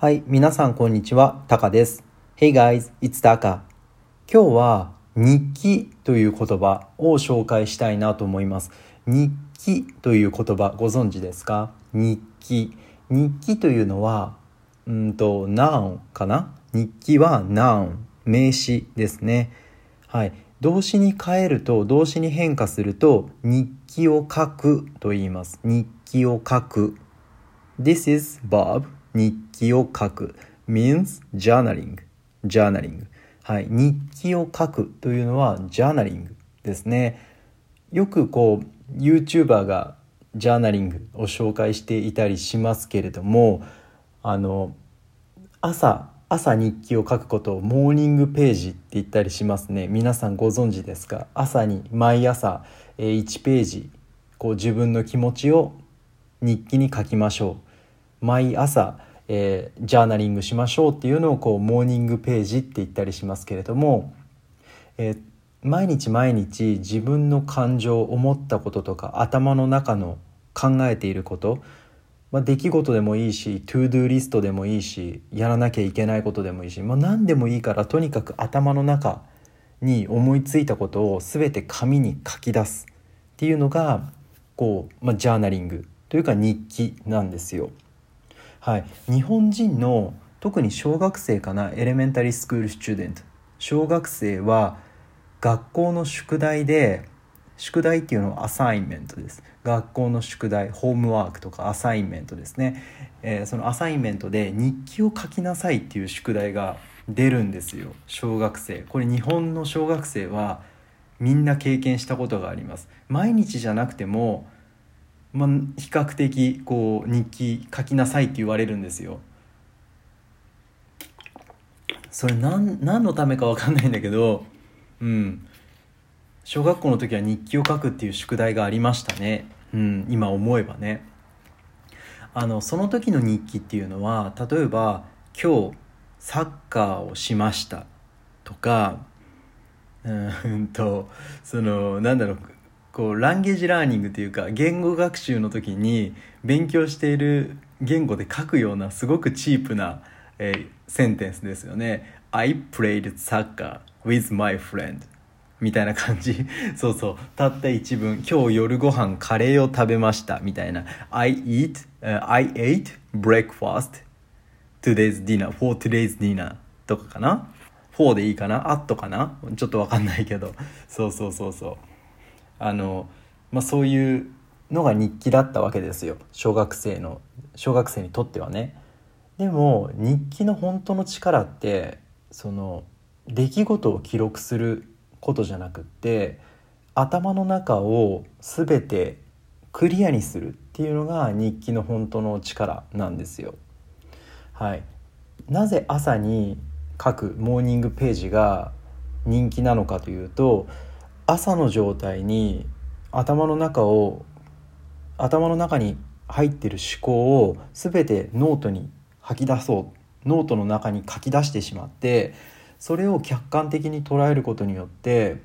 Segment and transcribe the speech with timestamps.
[0.00, 2.04] はい、皆さんこんにちは、タカです。
[2.36, 3.62] Hey guys, it's Taka.
[4.32, 8.70] 今日は日記という言葉を紹介したいなと思います。
[9.08, 11.72] 日記という言葉ご存知ですか？
[11.92, 12.76] 日記。
[13.10, 14.36] 日記というのは、
[14.86, 16.54] うんと、ナウンかな？
[16.72, 19.50] 日記はナウン、名詞ですね。
[20.06, 20.32] はい。
[20.60, 25.58] 動詞に変えると、動詞に変化すると、日記を書くと言います。
[25.64, 26.96] 日記を書く。
[27.82, 28.84] This is Bob.
[29.14, 30.34] 日記を書く。
[30.68, 31.98] means journaling.
[32.44, 33.06] journaling.
[33.42, 33.66] はい。
[33.70, 36.28] 日記を書くというのは journaling
[36.62, 37.20] ですね。
[37.92, 39.96] よくこう YouTuber が
[40.34, 43.62] ジャーナリングを紹介していたりしますけれども
[44.22, 44.74] あの
[45.62, 49.88] 朝朝日記を書くことをモーニングページって言ったりしますね。
[49.88, 51.26] 皆さんご存知ですか？
[51.32, 52.64] 朝に毎朝
[52.98, 53.90] 1ページ
[54.36, 55.72] こう自分の気持ちを
[56.42, 57.67] 日記に書きましょう。
[58.20, 64.14] 毎朝、えー、 journaling しましょうっていうのをこう morning page って言ったりしますけれども、
[64.96, 65.20] えー、
[65.62, 70.18] 毎日毎日自分の感情思ったこととか頭の中の
[70.54, 71.62] 考えていること、
[72.32, 79.22] まあ、出来事でもいいし to do list でもいいしやらなきゃいけないことでもいいし、まあ、何でもいいからとにかく頭の中
[79.80, 82.94] に思いついたことを全て紙に書き出すっ
[83.36, 84.10] ていうのが
[84.56, 87.70] こう、まあ、ジャーナリングというか日記なんですよ。
[88.68, 91.72] はい、日本人の特に小学生かな？
[91.74, 93.22] エレメンタリースクールスチューデント
[93.58, 94.76] 小学生は
[95.40, 97.08] 学校の宿題で
[97.56, 99.42] 宿題っていうのはアサインメントです。
[99.64, 102.82] 学校の宿題ホームワークとかアサインメントですね、
[103.22, 106.76] えー、そのアサインメントで日記を書きなさいっていう宿題が
[107.08, 107.94] 出るんですよ。
[108.06, 108.84] 小学生。
[108.86, 110.60] これ日本の小学生は
[111.20, 112.90] みんな経験したことがあります。
[113.08, 114.46] 毎日じゃなくても
[115.32, 119.20] まあ、比較的こう日記書きなさいって言われるんですよ。
[122.10, 124.44] それ何何のためか分かんないんだけど、
[125.00, 125.46] うん、
[126.44, 131.04] 小学校の時は日記を書くっていう宿題がありましたね、うん、今思えばね。
[132.34, 135.04] あのその時の日記っていうのは例えば
[135.40, 135.76] 「今日
[136.18, 137.86] サッカーをしました」
[138.44, 138.98] とか
[140.04, 141.08] うんと
[141.42, 142.38] そのなんだろう
[142.98, 150.02] こうランゲージラーニングというか言語学習の時に勉強している言語で書くようなすごくチープな、
[150.40, 152.20] えー、センテンスですよね。
[152.32, 154.98] I played soccer with my friend
[155.60, 156.44] みたいな感じ。
[156.74, 157.16] そうそう。
[157.36, 158.24] たった一文。
[158.28, 160.40] 今日夜ご飯カレーを食べました。
[160.40, 160.84] みたいな。
[161.12, 164.02] I eat、uh, I ate breakfast
[164.82, 166.56] today's dinner for today's dinner
[166.88, 167.46] とかかな。
[167.96, 168.68] 4でいいかな。
[168.72, 169.38] at かな。
[169.54, 170.52] ちょっとわかんないけど。
[170.88, 171.87] そうそうそうそう。
[172.58, 173.08] あの、
[173.52, 174.26] まあ、そういう
[174.70, 177.20] のが日記だったわけですよ小学生の
[177.54, 178.76] 小学生にとってはね。
[179.38, 181.98] でも日記の本当の力って
[182.32, 182.82] その
[183.28, 184.84] 出来事を記録する
[185.20, 186.40] ことじゃなくって
[186.94, 189.18] 頭の中を全て
[189.70, 193.54] クリアにするっていうのが日記の本当の力なんですよ。
[194.52, 194.82] はい、
[195.48, 196.58] なぜ朝に
[197.02, 198.72] 書く morning page が
[199.24, 200.66] 人気なのかというと
[201.30, 202.66] 朝の状態に
[203.12, 204.24] 頭の中を
[205.18, 208.90] 頭の中に入ってる思考を全てノートに
[209.20, 209.98] 吐き出そう。
[210.26, 212.34] ノートの中に書き出してしまって
[212.78, 215.36] それを客観的に捉えることによって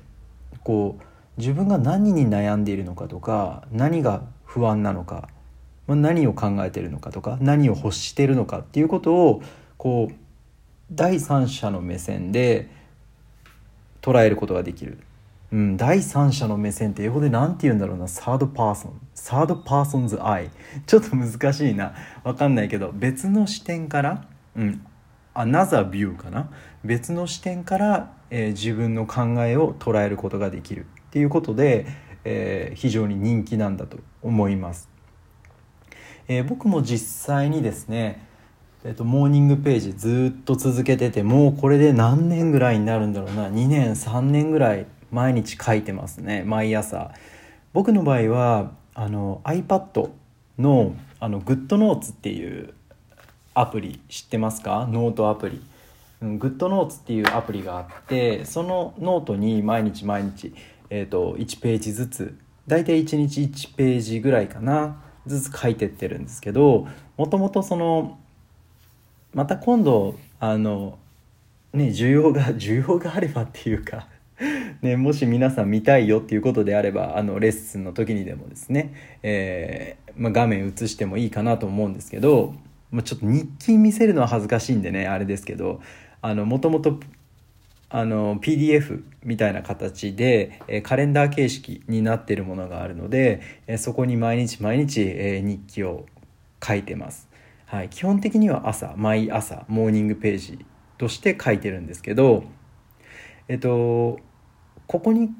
[0.62, 1.02] こう
[1.36, 5.28] 自分が何に悩んでいるのかとか何が不安なのか
[5.86, 9.42] ま何を考えてるのかとか何を欲してるのかっていうことを
[9.76, 10.14] こう
[10.90, 12.70] 第三者の目線で
[14.00, 14.98] 捉えることができる。
[15.54, 18.08] うん、第三者の目線って英語で何て言うんだろうな。
[18.08, 20.50] サードパーソンサードパーソンズアイ
[20.84, 21.94] ちょっと難しいな。
[22.24, 24.26] 分かんないけど別の視点から
[24.56, 24.84] うん
[25.32, 26.50] アナザービューかな。
[26.84, 31.86] 別の視点から、えー、自分の考えを捉えることができるっていうことで、
[32.24, 34.88] えー、非常に人気なんだと思います、
[36.26, 38.26] えー、僕も実際にですね
[38.86, 43.48] えっと、モーニングページずっと続けててもうこれで何年ぐらいになるんだろうな。
[43.48, 46.42] 2年3年ぐらい毎日書いてますね。
[46.44, 47.12] 毎朝。
[47.72, 50.10] 僕の場合はあの iPad
[50.58, 52.74] のあの GoodNotes っていう
[53.54, 54.88] アプリ知ってますか？
[54.90, 55.62] ノートアプリ。
[56.20, 60.52] GoodNotes っていうアプリがあってそのノートに毎日毎日、
[60.90, 68.18] えーと、1ページずつ大体1日1ページぐらいかなずつ書いてってるんですけどもともとその
[69.34, 70.98] また今度あの
[71.72, 74.08] ね需要が需要があればっていうか
[74.82, 78.92] ね、もし皆さん見たいよっていうことであればあのレッスンの時にでもですね、
[79.22, 82.54] えー、まあ、画面映してもいいかなと思うんですけど
[82.94, 85.80] まあ、ちょっと日記見せるのは恥ずかしいんでねあれですけど
[86.22, 87.00] もともと
[87.90, 96.06] PDF みたいな形で、えカレンダー形式になっているものがあるので、えそこに毎日毎日、え日記を
[96.66, 97.28] 書いてます、
[97.66, 100.64] はい、基本的には朝毎朝モーニングページ
[100.98, 102.44] として書いてるんですけど
[103.48, 104.18] えっと
[104.86, 105.30] ここに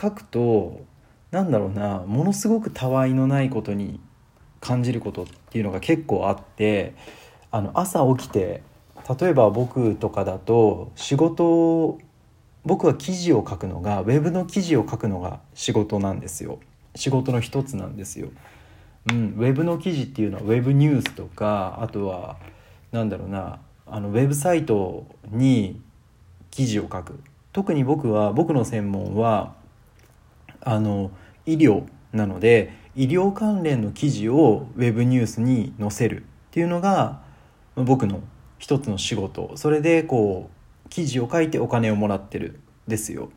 [0.00, 0.80] 書くと
[1.30, 4.00] なんだろうなものすごくたわいのないことに
[4.60, 6.94] 感じることっていうのが結構あって
[7.50, 8.62] あの朝起きて
[9.20, 11.98] 例えば僕とかだと仕事
[12.64, 16.60] 僕は記事を書くのがウェブの記事を書くのが仕事なんですよ
[16.94, 18.28] 仕事の一つなんですよ。
[19.10, 22.36] うん、ウェブの記事っていうのはウェブニュースとかあとは
[22.90, 25.80] なんだろうなあのウェブサイトに
[26.50, 27.20] 記事を書く
[27.52, 29.54] 特に僕は僕の専門は
[30.60, 31.10] あの
[31.46, 37.20] 医療なので医療関連の記事をウェブニュースに載せるっていうのが
[37.76, 38.20] 僕の
[38.58, 39.56] 一つの仕事。
[39.56, 40.50] それでこ
[40.84, 43.30] う記事を書いてお金をもらってるですよ。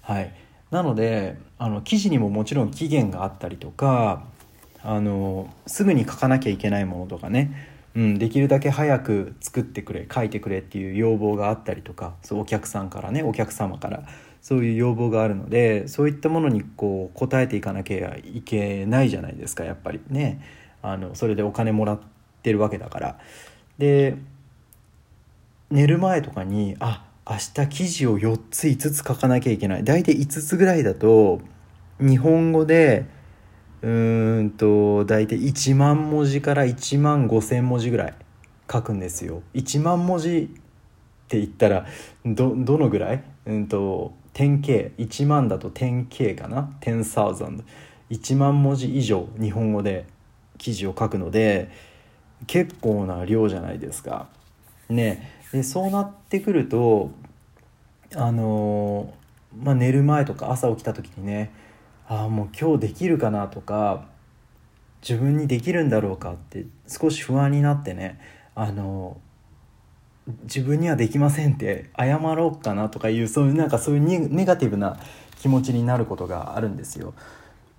[0.00, 0.32] はい。
[0.70, 4.22] なのであの記事にももちろん期限があったりとか
[4.82, 14.04] あのすぐに書かなきゃいけないものとかね、うん、できるだけ早く作ってくれ書いてくれっていう要望があったりとかそうお客さんからねお客様から
[14.40, 20.40] そういう要望があるのでそういったものにこう応えていかなきゃいけないじゃないですかやっぱりね
[20.82, 22.00] あのそれでお金もらっ
[22.42, 23.18] てるわけだから。
[23.78, 24.16] で
[25.70, 31.40] 寝る前とかにあ明日記事を4つ5つ書かなきゃいけない大体5つぐらいだと
[32.00, 33.06] 日本語で
[33.82, 33.88] う
[34.42, 38.14] んと大体1万文字から1万5,000文字ぐらい
[38.70, 39.42] 書くんですよ。
[39.54, 40.48] 1万文字っ
[41.28, 41.86] て言ったら
[42.24, 43.22] どどのぐらい？
[43.46, 47.62] うんと 10K1 万だと 10K かな？10,000
[48.10, 50.04] 1万文字以上日本語で
[50.58, 51.70] 記事を書くので
[52.46, 54.28] 結構な量じゃないですか。
[54.88, 55.32] ね。
[55.52, 57.10] でそうなってくると
[58.14, 59.14] あの
[59.62, 61.50] まあ、寝る前とか朝起きた時にね
[62.10, 64.08] ああもう今日できるかなとか
[65.00, 68.18] 自分にできるんだろうかって少し不安になってね
[68.56, 69.20] あの
[70.42, 74.98] 自分にはできませんって謝ろうかなとかいうそういうなんかそういうネガティブな
[75.40, 77.14] 気持ちになることがあるんですよ。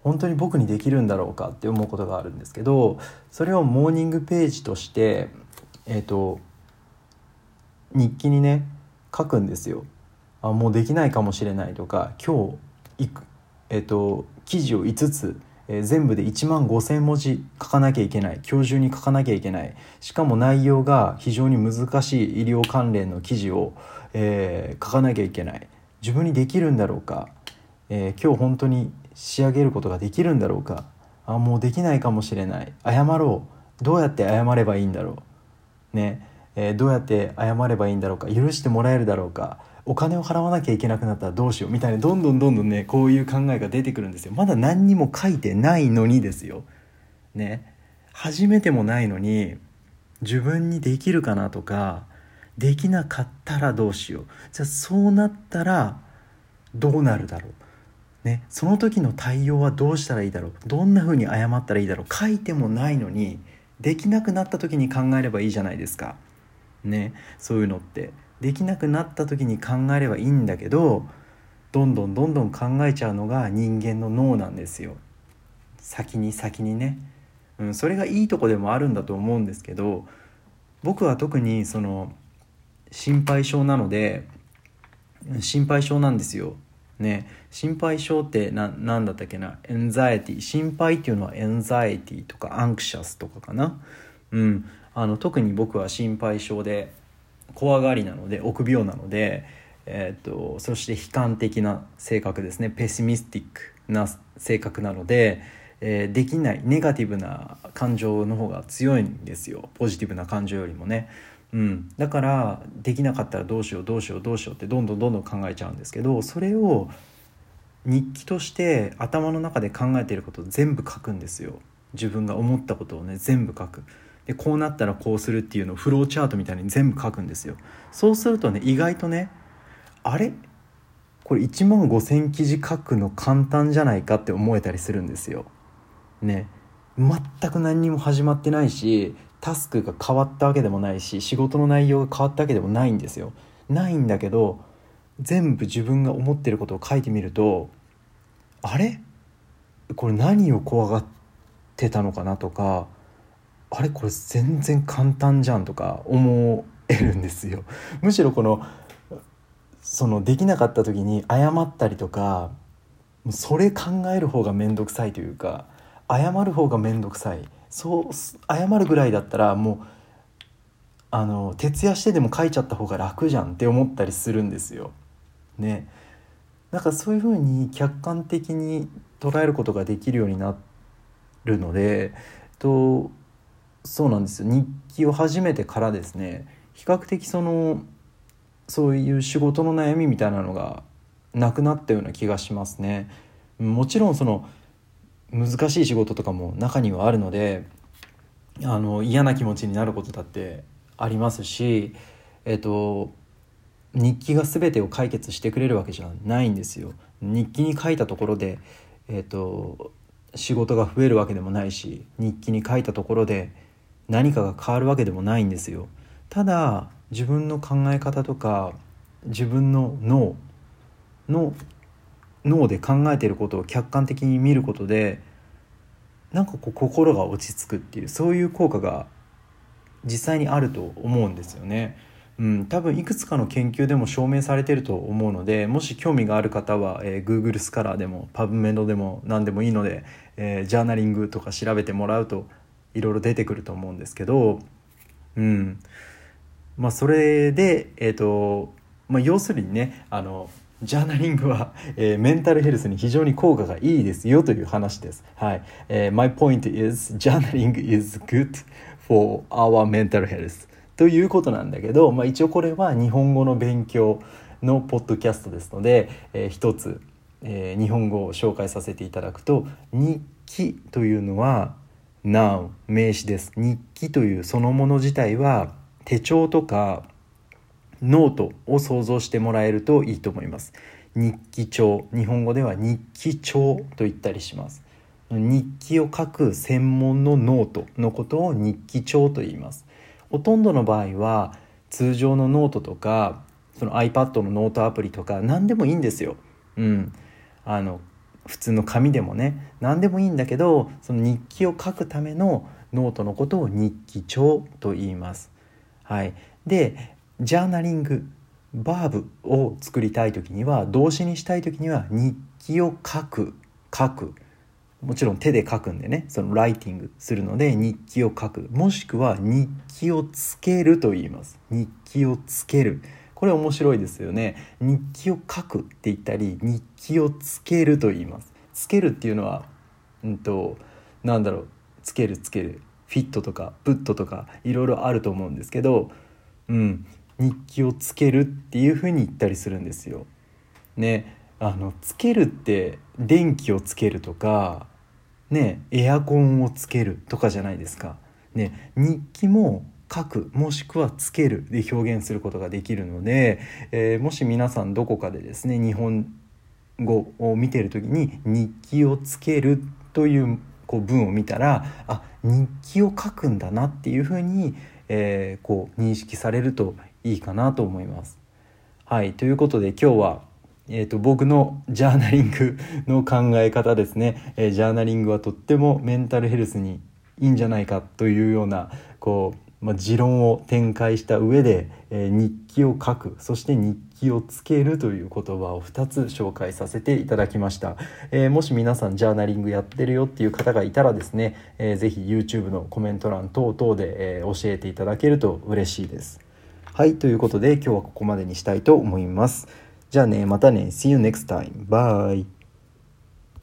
[0.01, 2.97] 本当に僕にできるんだろうかって思うことがあるんですけど
[3.29, 5.29] それをモーニングページとして
[5.85, 6.39] えっ、ー、と
[7.93, 8.65] 日記にね
[9.15, 9.83] 書くんですよ。
[10.41, 12.57] あもうできないかもしれないとか今
[12.97, 13.03] 日、
[13.73, 15.39] えーと、記事を5つ、
[15.69, 18.41] えー、全部で1万5,000文字書かなきゃいけない。
[18.47, 19.73] 今日中に書かなきゃいけない。
[20.01, 23.71] しかも内容が非常に難しい医療関連の記事を、
[24.13, 25.67] えー、書かなきゃいけない。
[26.01, 27.29] 自分にできるんだろうか、
[27.87, 30.83] えー、今日本当に仕上げることができるんだろうか。
[31.25, 32.73] あもうできないかもしれない。
[32.83, 33.43] 謝ろ
[33.79, 33.83] う。
[33.83, 35.23] どうやって謝ればいいんだろ
[35.93, 35.95] う。
[35.95, 36.27] ね。
[36.57, 38.27] え、どうやって謝ればいいんだろうか。
[38.27, 39.59] 許してもらえるだろうか。
[39.85, 44.33] お金を払わなきゃいけなくなったらどうしようみたいなどんどんどんどんねこういう考えが出てくるんですよ。
[44.35, 46.63] まだ何にも書いてないのにですよ。
[47.33, 47.73] ね。
[48.13, 49.55] 初めてもないのに
[50.21, 52.03] 自分にできるかなとか
[52.57, 54.25] できなかったらどうしよう。
[54.51, 55.99] じゃあそうなったら
[56.75, 58.27] どうなるだろう。
[58.27, 58.43] ね。
[58.49, 60.53] その時の対応はどうしたらいいだろう。
[60.67, 62.13] どんな風に謝ったらいいだろう。
[62.13, 63.39] 書いてもないのに
[63.79, 66.15] できなくなった時に考えればいいじゃないですか。
[66.83, 67.13] ね。
[67.39, 68.11] そういうのって。
[68.41, 71.05] できなくなった時に考えればいいんだけど
[71.71, 74.97] どんどんどんどん考えちゃうのが人間の脳なんですよ。
[75.77, 76.97] 先に先にね、
[77.59, 80.05] うん、それがいいとこでもあるんだと思うんですけど
[80.83, 82.11] 僕は特にその
[82.91, 84.27] 心配性なので
[85.39, 86.55] 心配性なんですよ。
[86.99, 87.27] ね。
[87.49, 89.59] 心配性って何だったっけな？
[89.63, 93.79] anxiety 心配っていうのは anxiety とか anxious とかかな？
[94.31, 94.65] うん。
[94.93, 96.91] あの特に僕は心配性で
[97.55, 99.45] 怖がりなので臆病なので、
[99.85, 102.69] えーと、そして悲観的な性格ですね。
[102.69, 105.41] pessimisticな性格なので、
[105.81, 109.69] えー、できないネガティブな感情の方が強いんですよ。
[109.73, 111.09] ポジティブな感情よりもね。
[111.53, 116.89] うん、だからできなかったらどうしようどうしようどうしようってどんどんどんどん考えちゃうんですけどそれを
[117.85, 121.59] 日記として頭の中で考えていることを全部書くんですよ。
[121.93, 123.83] 自分が思ったことをね全部書く。
[124.25, 127.55] でこうなったらこうするっていうのをフローチャートみたいに全部書くんですよ
[127.91, 129.29] そうするとね意外とね
[130.03, 130.33] あれ？
[131.23, 135.45] これ1万5,000記事書くの簡単じゃないかって思えたりするんですよ。
[136.21, 136.47] ね
[136.97, 143.33] 全く何にも始まってないしタスクが変わったわけでもないし仕事の内容が変わったわけでもないんですよ。
[143.69, 144.59] ないんだけど
[145.19, 147.69] 全部自分が思ってることを書いてみると
[148.61, 148.99] あれ？
[149.95, 151.05] これ何を怖がっ
[151.75, 152.87] てたのかなとか
[153.71, 157.63] あれこれ全然簡単じゃんとか思えるんですよ。
[158.01, 158.61] むしろこの
[159.81, 162.51] そのできなかった時に謝ったりとか
[163.29, 165.65] それ考える方が面倒くさいというか
[166.09, 169.85] 謝る方が面倒くさいそう謝るぐらいだったらもう
[171.09, 174.91] あの徹夜してでも書いちゃった方が楽じゃんって思ったりするんですよ。
[175.57, 175.87] ね。
[176.71, 178.87] なんかそういうふうに客観的に
[179.19, 180.55] 捉えることができるようにな
[181.43, 182.13] るので
[182.59, 183.11] と
[183.83, 187.83] そうなんですよ日記を始めてからですね比較的その
[188.67, 190.83] そういう仕事の悩みみたいなのが
[191.33, 193.09] なくなったような気がしますね。
[193.59, 194.47] もちろんその
[195.31, 197.65] 難しい仕事とかも中にはあるので
[198.63, 200.63] あの嫌な気持ちになることだって
[200.97, 201.95] ありますし、
[202.45, 203.11] えっと、
[203.93, 206.93] 日記が全てを解決してくれるわけじゃないんですよ。
[207.21, 208.59] 日記に書いたところで、
[209.07, 209.91] えっと、
[210.35, 213.51] 仕事が増えるわけでもないし日記に書いたところで
[214.11, 215.87] 何かが変わるわけでもないんですよ。
[216.29, 218.73] ただ自分の考え方とか
[219.25, 220.35] 自分の脳
[221.29, 221.53] の
[222.43, 225.21] 脳で考えていることを客観的に見ることで
[226.33, 229.07] なんかこう心が落ち着くっていうそういう効果が
[230.03, 231.97] 実際にあると思うんですよね。
[232.39, 240.03] うん、多分いくつかの研究でも証明されてると思うのでもし興味がある方は、えー、Google スカラーでも PubMed でも何でもいいので、
[240.37, 242.47] えー、ジャーナリングとか調べてもらうと
[242.93, 244.59] いろいろ出てくると思うんですけど、
[245.35, 245.79] うん
[246.77, 248.73] まあ、それで、えーと
[249.07, 250.49] まあ、要するにねあの
[250.83, 255.23] ジャーナリングは、 えー、メンタルヘルスに非常に効果がいいですよという話です。
[255.35, 255.61] はい。
[255.89, 258.49] えー、My point is, journaling is good
[259.07, 260.67] for our mental health
[260.97, 264.21] ということなんだけど、まあ、一応これは日本語の勉強
[264.63, 266.99] のポッドキャストですので、えー、一つ、
[267.43, 271.75] えー、日本語を紹介させていただくと日記というのは
[272.23, 273.51] Noun 名詞です。
[273.57, 275.73] 日記というそのもの自体は
[276.05, 277.03] 手帳とか
[278.01, 280.71] ノートを想像してもらえるといいと思います。
[281.15, 282.07] 日記帳。
[282.13, 284.83] 日本語では日記帳と言ったりします。
[285.31, 289.85] 日記を書く専門のノートのことを日記帳と言います。
[290.29, 291.57] ほとんどの場合は
[291.89, 293.41] 通常のノートとか
[293.79, 296.35] その iPad のノートアプリとか何でもいいんですよ。
[296.77, 297.13] うん、
[297.65, 297.99] あの
[298.51, 305.49] 普通の紙でもね何でもいいんだけどその日記を書くためのノートのことを日記帳と言います。
[306.03, 306.33] はい、
[306.67, 308.25] で journaling
[308.73, 313.53] verb を作りたい時には動詞にしたい時には日記を書く。
[313.97, 314.35] 書く。
[315.01, 318.67] もちろん手で書くんでねその writing するので日記を書く。
[318.71, 321.57] もしくは日記をつけると言います。
[321.69, 323.01] 日記をつける。
[323.41, 324.55] これ面白いですよね。
[324.79, 328.53] 日記を書くって言ったり日記をつけると言います。
[328.71, 329.65] つけるっていうのは
[330.23, 330.77] うんと
[331.23, 331.67] なんだろう。
[332.03, 332.81] つけるつける。
[333.07, 336.11] フィットとかプットとかいろいろあると思うんですけど
[336.67, 337.07] うん。
[337.39, 340.27] 日記をつけるっていうふうに言ったりするんですよ。
[340.95, 341.35] ね。
[341.57, 344.85] あのつけるって電気をつけるとか
[345.49, 345.81] ね。
[345.89, 348.17] エアコンをつけるとかじゃないですか。
[348.53, 348.91] ね。
[348.95, 349.83] 日記も
[350.13, 353.59] 書くもしくはつけるで表現することができるので、
[353.91, 356.27] えー、もし皆さんどこかでですね日本
[356.99, 359.81] 語を見てる時に日記をつける
[360.13, 364.75] というこう文を見たらあ日記を書くんだなっていうふうに、
[365.07, 368.37] えー、こう認識されるといいかなと思います。
[369.05, 370.51] はいということで今日は
[370.93, 372.77] えーと、僕のジャーナリング
[373.07, 376.99] の考え方ですね、えー、ジャーナリングはとってもメンタルヘルスに
[377.39, 387.97] いいんじゃないかというようなこう、まあ、持論を展開した上で、えー、日記を書くそして日記をつけるという言葉を2つ紹介させていただきました、
[388.29, 396.39] えー、もし皆さんジャーナリングやってるよっていう方がいたらですね、えー、ぜひ YouTube のコメント欄等々で、えー、教えていただけると嬉しいです
[396.93, 399.67] はいということで今日はここまでにしたいと思います。
[400.11, 400.87] じゃあね、またね。
[400.87, 401.87] See you next time.
[401.87, 402.60] Bye.